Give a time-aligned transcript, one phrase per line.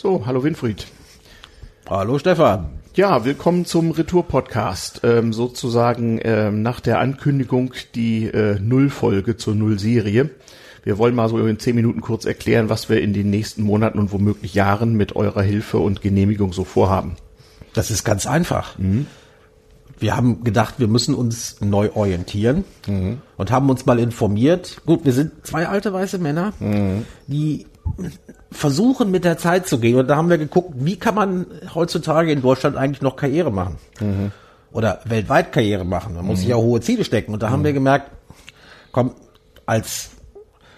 [0.00, 0.86] So, hallo Winfried.
[1.86, 2.70] Hallo Stefan.
[2.94, 5.02] Ja, willkommen zum Retour-Podcast.
[5.04, 10.30] Ähm, sozusagen ähm, nach der Ankündigung die äh, Nullfolge zur Null-Serie.
[10.84, 13.98] Wir wollen mal so in zehn Minuten kurz erklären, was wir in den nächsten Monaten
[13.98, 17.16] und womöglich Jahren mit eurer Hilfe und Genehmigung so vorhaben.
[17.74, 18.78] Das ist ganz einfach.
[18.78, 19.04] Mhm.
[19.98, 23.18] Wir haben gedacht, wir müssen uns neu orientieren mhm.
[23.36, 24.80] und haben uns mal informiert.
[24.86, 27.04] Gut, wir sind zwei alte weiße Männer, mhm.
[27.26, 27.66] die
[28.52, 29.96] versuchen mit der Zeit zu gehen.
[29.96, 33.78] Und da haben wir geguckt, wie kann man heutzutage in Deutschland eigentlich noch Karriere machen?
[34.00, 34.32] Mhm.
[34.72, 36.14] Oder weltweit Karriere machen.
[36.14, 36.40] Man muss mhm.
[36.40, 37.32] sich ja hohe Ziele stecken.
[37.32, 37.76] Und da haben wir mhm.
[37.76, 38.10] gemerkt,
[38.92, 39.14] komm,
[39.66, 40.10] als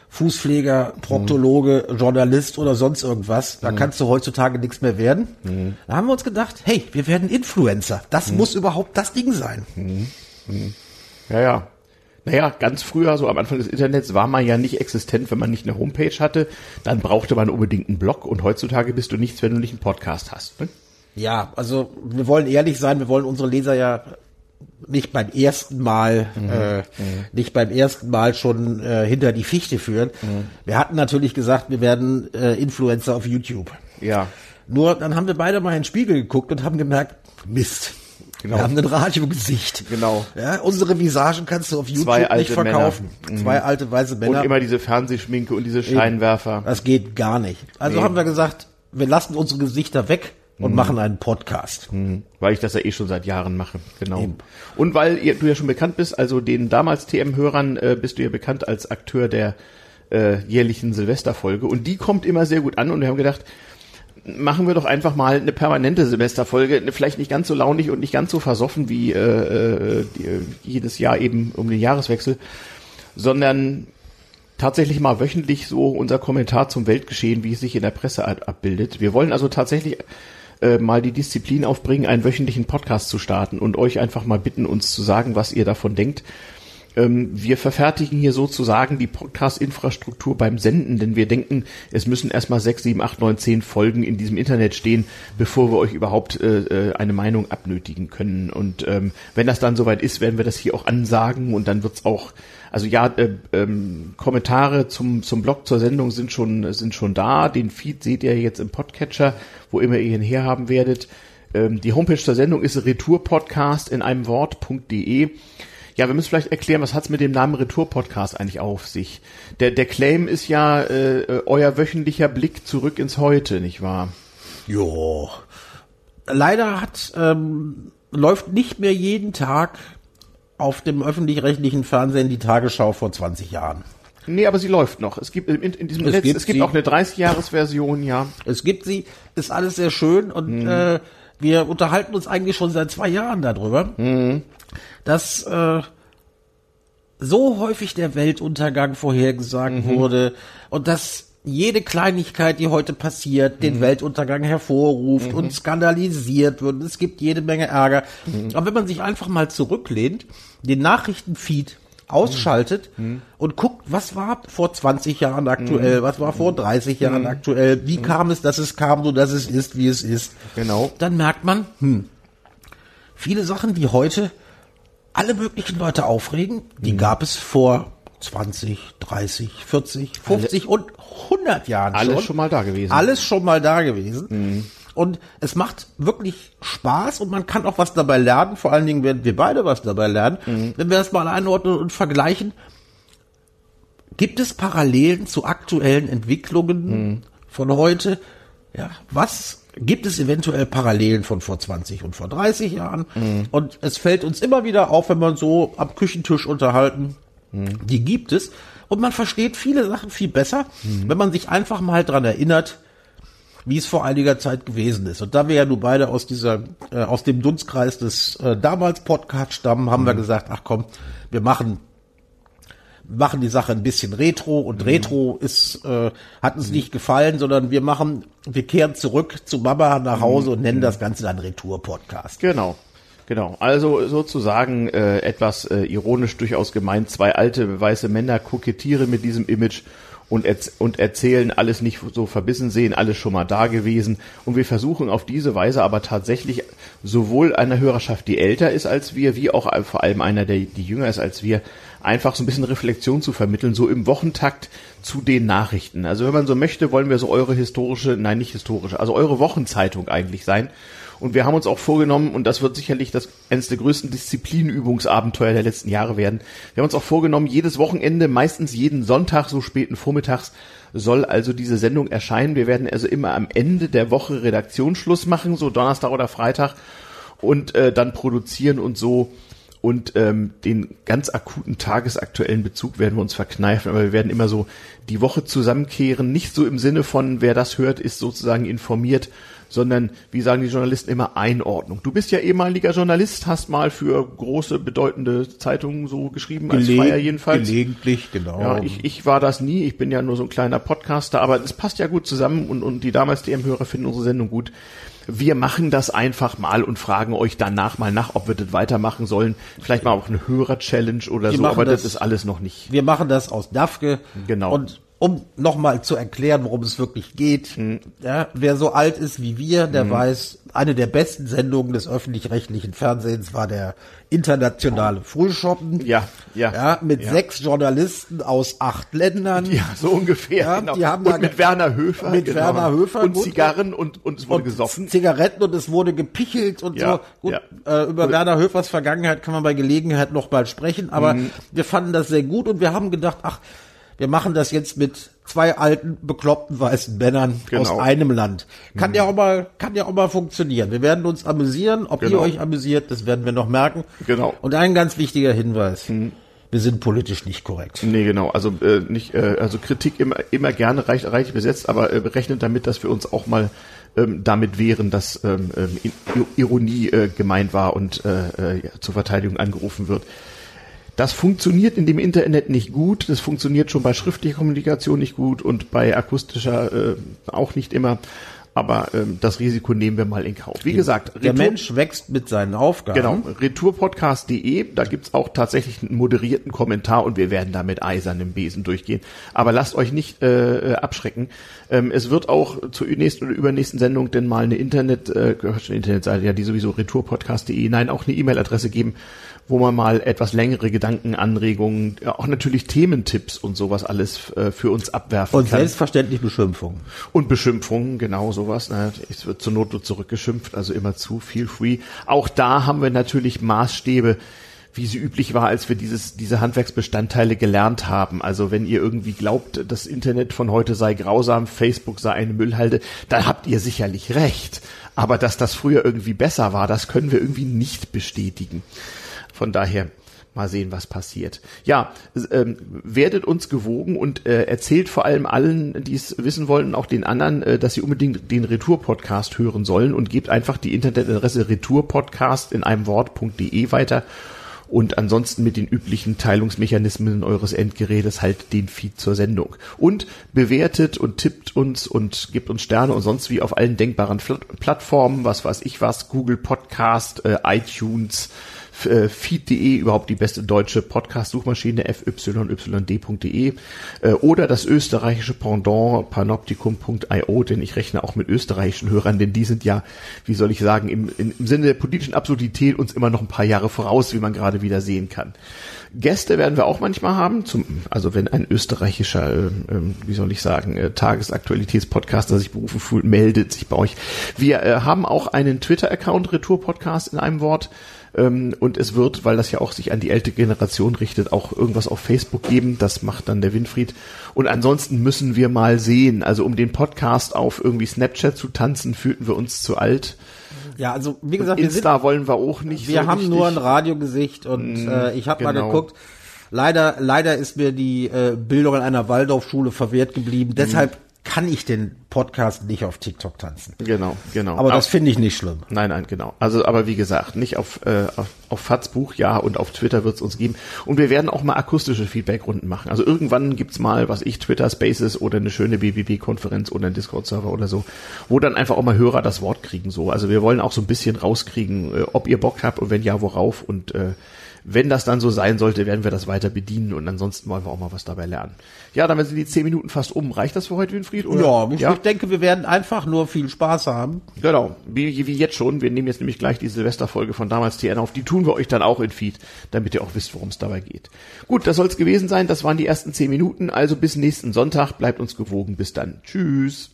[0.09, 1.96] Fußpfleger, Proktologe, mhm.
[1.96, 3.77] Journalist oder sonst irgendwas, da mhm.
[3.77, 5.29] kannst du heutzutage nichts mehr werden.
[5.87, 8.02] Da haben wir uns gedacht, hey, wir werden Influencer.
[8.10, 9.66] Das muss überhaupt das Ding sein.
[11.30, 11.66] Ja, ja.
[12.25, 15.51] Naja, ganz früher, so am Anfang des Internets, war man ja nicht existent, wenn man
[15.51, 16.47] nicht eine Homepage hatte.
[16.85, 19.80] Dann brauchte man unbedingt einen Blog und heutzutage bist du nichts, wenn du nicht einen
[19.80, 20.61] Podcast hast.
[20.61, 20.69] Ne?
[21.16, 24.05] Ja, also wir wollen ehrlich sein, wir wollen unsere Leser ja
[24.87, 26.51] nicht beim ersten Mal, mhm.
[26.51, 26.85] Äh, mhm.
[27.33, 30.11] nicht beim ersten Mal schon äh, hinter die Fichte führen.
[30.23, 30.46] Mhm.
[30.65, 33.71] Wir hatten natürlich gesagt, wir werden äh, Influencer auf YouTube.
[34.01, 34.29] Ja.
[34.68, 37.95] Nur dann haben wir beide mal in den Spiegel geguckt und haben gemerkt, Mist.
[38.43, 38.57] Genau.
[38.57, 39.85] Wir haben ein Radiogesicht.
[39.88, 40.26] Genau.
[40.35, 43.09] Ja, unsere Visagen kannst du auf YouTube Zwei nicht verkaufen.
[43.24, 43.40] Männer.
[43.40, 43.65] Zwei mhm.
[43.65, 44.40] alte weiße Männer.
[44.40, 46.62] Und immer diese Fernsehschminke und diese Scheinwerfer.
[46.65, 47.59] Das geht gar nicht.
[47.79, 48.04] Also nee.
[48.04, 50.76] haben wir gesagt, wir lassen unsere Gesichter weg und mhm.
[50.76, 51.93] machen einen Podcast.
[51.93, 52.24] Mhm.
[52.40, 54.23] Weil ich das ja eh schon seit Jahren mache, genau.
[54.23, 54.38] Eben.
[54.77, 58.29] Und weil du ja schon bekannt bist, also den damals TM-Hörern äh, bist du ja
[58.29, 59.54] bekannt als Akteur der
[60.10, 63.45] äh, jährlichen Silvesterfolge und die kommt immer sehr gut an und wir haben gedacht,
[64.25, 68.12] machen wir doch einfach mal eine permanente Semesterfolge, vielleicht nicht ganz so launig und nicht
[68.12, 72.38] ganz so versoffen wie äh, äh, die, jedes Jahr eben um den Jahreswechsel,
[73.16, 73.88] sondern
[74.59, 79.00] tatsächlich mal wöchentlich so unser Kommentar zum Weltgeschehen, wie es sich in der Presse abbildet.
[79.00, 79.98] Wir wollen also tatsächlich
[80.60, 84.66] äh, mal die Disziplin aufbringen, einen wöchentlichen Podcast zu starten und euch einfach mal bitten,
[84.66, 86.22] uns zu sagen, was ihr davon denkt
[86.95, 92.83] wir verfertigen hier sozusagen die Podcast-Infrastruktur beim Senden, denn wir denken, es müssen erstmal sechs,
[92.83, 95.07] sieben, acht, neun, zehn Folgen in diesem Internet stehen,
[95.39, 98.51] bevor wir euch überhaupt äh, äh, eine Meinung abnötigen können.
[98.51, 101.83] Und ähm, wenn das dann soweit ist, werden wir das hier auch ansagen und dann
[101.83, 102.33] wird's auch,
[102.71, 107.49] also ja, äh, ähm, Kommentare zum, zum Blog zur Sendung sind schon, sind schon da.
[107.49, 109.35] Den Feed seht ihr jetzt im Podcatcher,
[109.71, 111.09] wo immer ihr ihn herhaben werdet.
[111.55, 115.31] Ähm, die Homepage zur Sendung ist retourpodcast in einem Wort.de.
[115.97, 119.21] Ja, wir müssen vielleicht erklären, was hat's mit dem Namen Retour-Podcast eigentlich auf sich?
[119.61, 124.09] Der, der Claim ist ja äh, euer wöchentlicher Blick zurück ins Heute, nicht wahr?
[124.67, 125.29] Jo.
[126.27, 129.79] Leider hat ähm, läuft nicht mehr jeden Tag
[130.59, 133.85] auf dem öffentlich-rechtlichen Fernsehen die Tagesschau vor 20 Jahren.
[134.27, 135.19] Nee, aber sie läuft noch.
[135.19, 138.27] Es gibt in, in diesem es Netz, gibt es gibt auch eine 30-Jahres-Version, ja.
[138.45, 139.05] Es gibt sie,
[139.35, 140.69] ist alles sehr schön und mhm.
[140.69, 141.01] äh,
[141.43, 143.91] wir unterhalten uns eigentlich schon seit zwei Jahren darüber.
[143.97, 144.43] Mhm
[145.05, 145.83] dass äh,
[147.19, 149.87] so häufig der Weltuntergang vorhergesagt mhm.
[149.87, 150.35] wurde
[150.71, 153.81] und dass jede Kleinigkeit, die heute passiert, den mhm.
[153.81, 155.39] Weltuntergang hervorruft mhm.
[155.39, 156.83] und skandalisiert wird.
[156.83, 158.05] Es gibt jede Menge Ärger.
[158.27, 158.51] Mhm.
[158.55, 160.27] Aber wenn man sich einfach mal zurücklehnt,
[160.63, 163.23] den Nachrichtenfeed ausschaltet mhm.
[163.39, 166.03] und guckt, was war vor 20 Jahren aktuell, mhm.
[166.03, 167.29] was war vor 30 Jahren mhm.
[167.29, 170.33] aktuell, wie kam es, dass es kam, so dass es ist, wie es ist.
[170.55, 170.93] Genau.
[170.99, 172.09] Dann merkt man, hm,
[173.15, 174.31] viele Sachen, die heute
[175.12, 176.99] alle möglichen Leute aufregen, die mhm.
[176.99, 180.85] gab es vor 20, 30, 40, 50 alle, und
[181.31, 182.15] 100 Jahren alles schon.
[182.15, 182.93] Alles schon mal da gewesen.
[182.93, 184.71] Alles schon mal da gewesen.
[184.95, 188.57] Und es macht wirklich Spaß und man kann auch was dabei lernen.
[188.57, 190.39] Vor allen Dingen werden wir beide was dabei lernen.
[190.47, 190.75] Mhm.
[190.77, 192.53] Wenn wir das mal einordnen und vergleichen,
[194.17, 197.23] gibt es Parallelen zu aktuellen Entwicklungen mhm.
[197.49, 198.21] von heute?
[198.75, 203.07] Ja, was gibt es eventuell Parallelen von vor 20 und vor 30 Jahren.
[203.15, 203.47] Mhm.
[203.51, 207.17] Und es fällt uns immer wieder auf, wenn man so am Küchentisch unterhalten,
[207.53, 207.87] mhm.
[207.87, 208.53] die gibt es.
[208.89, 211.09] Und man versteht viele Sachen viel besser, mhm.
[211.09, 212.79] wenn man sich einfach mal dran erinnert,
[213.64, 215.23] wie es vor einiger Zeit gewesen ist.
[215.23, 219.00] Und da wir ja nur beide aus dieser, äh, aus dem Dunstkreis des äh, damals
[219.00, 220.19] Podcast stammen, haben wir mhm.
[220.19, 220.85] gesagt, ach komm,
[221.31, 221.79] wir machen
[223.05, 224.85] machen die Sache ein bisschen retro und mhm.
[224.85, 226.11] retro ist äh,
[226.41, 226.75] hat uns mhm.
[226.75, 230.53] nicht gefallen, sondern wir machen wir kehren zurück zu Mama nach Hause mhm.
[230.55, 232.41] und nennen das Ganze dann Retour Podcast.
[232.41, 232.76] Genau.
[233.27, 239.25] Genau, also sozusagen äh, etwas äh, ironisch durchaus gemeint, zwei alte weiße Männer kokettieren mit
[239.25, 239.83] diesem Image
[240.33, 244.17] und, erz und erzählen alles nicht so verbissen sehen, alles schon mal da gewesen.
[244.47, 246.65] Und wir versuchen auf diese Weise aber tatsächlich
[247.05, 250.83] sowohl einer Hörerschaft, die älter ist als wir, wie auch vor allem einer, der die
[250.83, 251.61] jünger ist als wir,
[252.02, 254.69] einfach so ein bisschen Reflexion zu vermitteln, so im Wochentakt
[255.02, 256.04] zu den Nachrichten.
[256.04, 259.38] Also wenn man so möchte, wollen wir so eure historische, nein, nicht historische, also eure
[259.38, 260.70] Wochenzeitung eigentlich sein.
[261.20, 265.52] Und wir haben uns auch vorgenommen, und das wird sicherlich das eines der größten Disziplinübungsabenteuer
[265.52, 266.40] der letzten Jahre werden.
[266.75, 270.50] Wir haben uns auch vorgenommen, jedes Wochenende, meistens jeden Sonntag, so späten Vormittags,
[270.93, 272.56] soll also diese Sendung erscheinen.
[272.56, 276.75] Wir werden also immer am Ende der Woche Redaktionsschluss machen, so Donnerstag oder Freitag,
[277.40, 279.32] und äh, dann produzieren und so
[279.82, 284.49] und ähm, den ganz akuten tagesaktuellen Bezug werden wir uns verkneifen, aber wir werden immer
[284.49, 284.67] so
[285.08, 289.29] die Woche zusammenkehren, nicht so im Sinne von, wer das hört, ist sozusagen informiert,
[289.73, 292.01] sondern, wie sagen die Journalisten immer, Einordnung.
[292.03, 297.01] Du bist ja ehemaliger Journalist, hast mal für große, bedeutende Zeitungen so geschrieben, als Geleg
[297.01, 297.69] Freier jedenfalls.
[297.69, 298.61] Gelegentlich, genau.
[298.61, 301.63] Ja, ich, ich war das nie, ich bin ja nur so ein kleiner Podcaster, aber
[301.63, 304.73] es passt ja gut zusammen und, und die damals DM-Hörer finden unsere Sendung gut
[305.27, 309.27] wir machen das einfach mal und fragen euch danach mal nach, ob wir das weitermachen
[309.27, 309.55] sollen.
[309.81, 312.91] Vielleicht mal auch eine Hörer-Challenge oder Wir so, aber das, das- ist alles noch nicht.
[312.93, 314.19] Wir machen das aus DAFKE.
[314.47, 314.75] Genau.
[314.75, 317.79] Und um nochmal zu erklären, worum es wirklich geht.
[317.79, 318.01] Mhm.
[318.25, 322.93] Ja, wer so alt ist wie wir, der weiß, eine der besten Sendungen des öffentlich-rechtlichen
[322.93, 323.95] Fernsehens war der
[324.31, 326.05] internationale Frühschoppen.
[326.05, 326.27] Ja,
[326.57, 326.73] ja.
[326.73, 327.31] Ja, mit ja.
[327.31, 329.67] sechs Journalisten aus acht Ländern.
[329.67, 330.59] Ja, so ungefähr.
[330.67, 330.97] Ja, genau.
[330.97, 332.31] die haben und mit Werner Höfer.
[332.31, 332.57] mit genau.
[332.59, 333.45] Werner Höfer, Und gut.
[333.45, 335.07] Zigarren und, und es wurde und gesoffen.
[335.07, 337.51] Zigaretten und es wurde gepichelt und Ja, so.
[337.51, 337.61] Gut.
[337.87, 341.51] Äh, über Werner Höfers Vergangenheit kann man bei Gelegenheit noch mal sprechen, aber Mhm.
[341.71, 343.61] wir fanden das sehr gut und wir haben gedacht, ach,
[344.23, 347.83] wir machen das jetzt mit zwei alten, bekloppten weißen Männern Genau.
[347.83, 348.69] aus einem Land.
[348.97, 350.93] Kann ja auch mal, kann ja auch mal funktionieren.
[350.93, 352.07] Wir werden uns amüsieren.
[352.07, 352.37] Ob Genau.
[352.37, 354.05] ihr euch amüsiert, das werden wir noch merken.
[354.29, 354.53] Genau.
[354.53, 354.59] Mhm.
[354.61, 356.09] Und ein ganz wichtiger Hinweis.
[356.09, 357.99] Wir sind politisch nicht korrekt.
[358.05, 358.51] Nee, genau.
[358.51, 362.63] Also äh, nicht, äh, also Kritik immer, immer gerne reich, reich besetzt, aber äh, rechnet
[362.63, 363.71] damit, dass wir uns auch mal
[364.17, 365.99] ähm, damit wehren, dass ähm, ähm,
[366.55, 370.23] Ironie äh, gemeint war und äh, äh, zur Verteidigung angerufen wird.
[371.17, 373.29] Das funktioniert in dem Internet nicht gut.
[373.29, 377.17] Das funktioniert schon bei schriftlicher Kommunikation nicht gut und bei akustischer äh,
[377.47, 378.19] auch nicht immer.
[378.75, 380.77] Aber ähm, das Risiko nehmen wir mal in Kauf.
[380.85, 383.17] Wie gesagt, Der Retour- Mensch wächst mit seinen Aufgaben.
[383.21, 388.53] Genau, retourpodcast.de, da gibt's auch tatsächlich einen moderierten Kommentar und wir werden da mit eisernem
[388.53, 389.21] Besen durchgehen.
[389.55, 391.49] Aber lasst euch nicht äh, äh, abschrecken.
[391.91, 395.83] Ähm, es wird auch zur nächsten oder übernächsten Sendung denn mal eine Internet, äh, gehört
[395.83, 399.15] schon Internetseite, ja, die sowieso retourpodcast.de, nein, auch eine E-Mail-Adresse geben,
[399.69, 404.73] wo man mal etwas längere Gedanken, Anregungen, ja, auch natürlich Thementipps und sowas alles äh,
[404.73, 405.79] für uns abwerfen Und kann.
[405.81, 407.01] selbstverständlich Beschimpfung.
[407.33, 408.88] Und Beschimpfungen, genau sowas.
[408.91, 411.99] Na, es wird zur Not nur zurückgeschimpft, also immer zu, feel free.
[412.26, 414.37] Auch da haben wir natürlich Maßstäbe,
[414.94, 418.43] wie sie üblich war, als wir dieses, diese Handwerksbestandteile gelernt haben.
[418.43, 423.00] Also wenn ihr irgendwie glaubt, das Internet von heute sei grausam, Facebook sei eine Müllhalde,
[423.29, 424.82] dann habt ihr sicherlich recht.
[425.14, 428.82] Aber dass das früher irgendwie besser war, das können wir irgendwie nicht bestätigen.
[429.53, 430.09] Von daher
[430.54, 431.60] mal sehen, was passiert.
[431.84, 432.12] Ja,
[432.50, 437.06] ähm, werdet uns gewogen und äh, erzählt vor allem allen, die es wissen wollen, auch
[437.06, 441.69] den anderen, äh, dass sie unbedingt den Retour-Podcast hören sollen und gebt einfach die Internetadresse
[441.69, 444.25] retourpodcast in einem Wort.de weiter
[444.93, 449.75] und ansonsten mit den üblichen Teilungsmechanismen eures Endgerätes halt den Feed zur Sendung.
[449.96, 454.38] Und bewertet und tippt uns und gibt uns Sterne und sonst wie auf allen denkbaren
[454.81, 458.50] Plattformen, was weiß ich was, Google Podcast, äh, iTunes,
[459.06, 463.73] äh, feed.de, überhaupt die beste deutsche Podcast-Suchmaschine, fyyd.de
[464.21, 469.64] äh, oder das österreichische Pendant panoptikum.io, denn ich rechne auch mit österreichischen Hörern, denn die
[469.64, 470.05] sind ja,
[470.45, 473.64] wie soll ich sagen, im, im Sinne der politischen Absurdität uns immer noch ein paar
[473.64, 475.55] Jahre voraus, wie man gerade wieder sehen kann.
[476.14, 479.71] Gäste werden wir auch manchmal haben, zum, also wenn ein österreichischer, äh, äh,
[480.26, 484.16] wie soll ich sagen, äh, Tagesaktualitätspodcaster sich berufen fühlt, meldet sich bei euch.
[484.59, 487.90] Wir äh, haben auch einen Twitter-Account, Retour-Podcast in einem Wort.
[488.35, 491.77] Ähm, und es wird, weil das ja auch sich an die ältere Generation richtet, auch
[491.77, 492.97] irgendwas auf Facebook geben.
[492.99, 494.15] Das macht dann der Winfried.
[494.55, 496.43] Und ansonsten müssen wir mal sehen.
[496.43, 500.37] Also um den Podcast auf irgendwie Snapchat zu tanzen, fühlten wir uns zu alt.
[500.97, 503.09] Ja, also wie gesagt, wir sind Insta wollen wir auch nicht.
[503.09, 503.57] Wir so haben richtig.
[503.57, 505.89] nur ein Radiogesicht und äh, ich habe mal genau.
[505.89, 506.17] geguckt.
[506.71, 510.75] Leider, leider ist mir die äh, Bildung in einer Waldorfschule verwehrt geblieben.
[510.75, 513.94] Deshalb kann ich den Podcast nicht auf TikTok tanzen.
[513.99, 514.76] Genau, genau.
[514.78, 515.80] Aber das finde ich nicht schlimm.
[515.90, 516.54] Nein, nein, genau.
[516.61, 520.37] Also, aber wie gesagt, nicht auf, äh, auf, auf Fatzbuch, ja, und auf Twitter wird
[520.37, 520.76] es uns geben.
[521.04, 523.11] Und wir werden auch mal akustische Feedback-Runden machen.
[523.11, 527.70] Also irgendwann gibt's mal, was ich, Twitter Spaces oder eine schöne BBB-Konferenz oder ein Discord-Server
[527.70, 528.04] oder so,
[528.49, 530.11] wo dann einfach auch mal Hörer das Wort kriegen.
[530.11, 533.11] So, Also wir wollen auch so ein bisschen rauskriegen, äh, ob ihr Bock habt und
[533.11, 533.82] wenn ja, worauf.
[533.82, 534.32] Und äh,
[534.85, 537.91] wenn das dann so sein sollte, werden wir das weiter bedienen und ansonsten wollen wir
[537.91, 538.73] auch mal was dabei lernen.
[539.15, 540.53] Ja, damit sind die zehn Minuten fast um.
[540.53, 541.47] Reicht das für heute, Winfried?
[541.47, 541.91] Oder?
[541.97, 544.41] Ja, ich, denke, wir werden einfach nur viel Spaß haben.
[544.61, 546.01] Genau, wie, wie jetzt schon.
[546.01, 548.33] Wir nehmen jetzt nämlich gleich die Silvesterfolge von damals TN auf.
[548.33, 549.59] Die tun wir euch dann auch in Feed,
[549.91, 551.31] damit ihr auch wisst, worum es dabei geht.
[551.69, 552.67] Gut, das soll es gewesen sein.
[552.67, 553.91] Das waren die ersten zehn Minuten.
[553.91, 555.12] Also bis nächsten Sonntag.
[555.12, 555.97] Bleibt uns gewogen.
[555.97, 556.41] Bis dann.
[556.45, 557.12] Tschüss.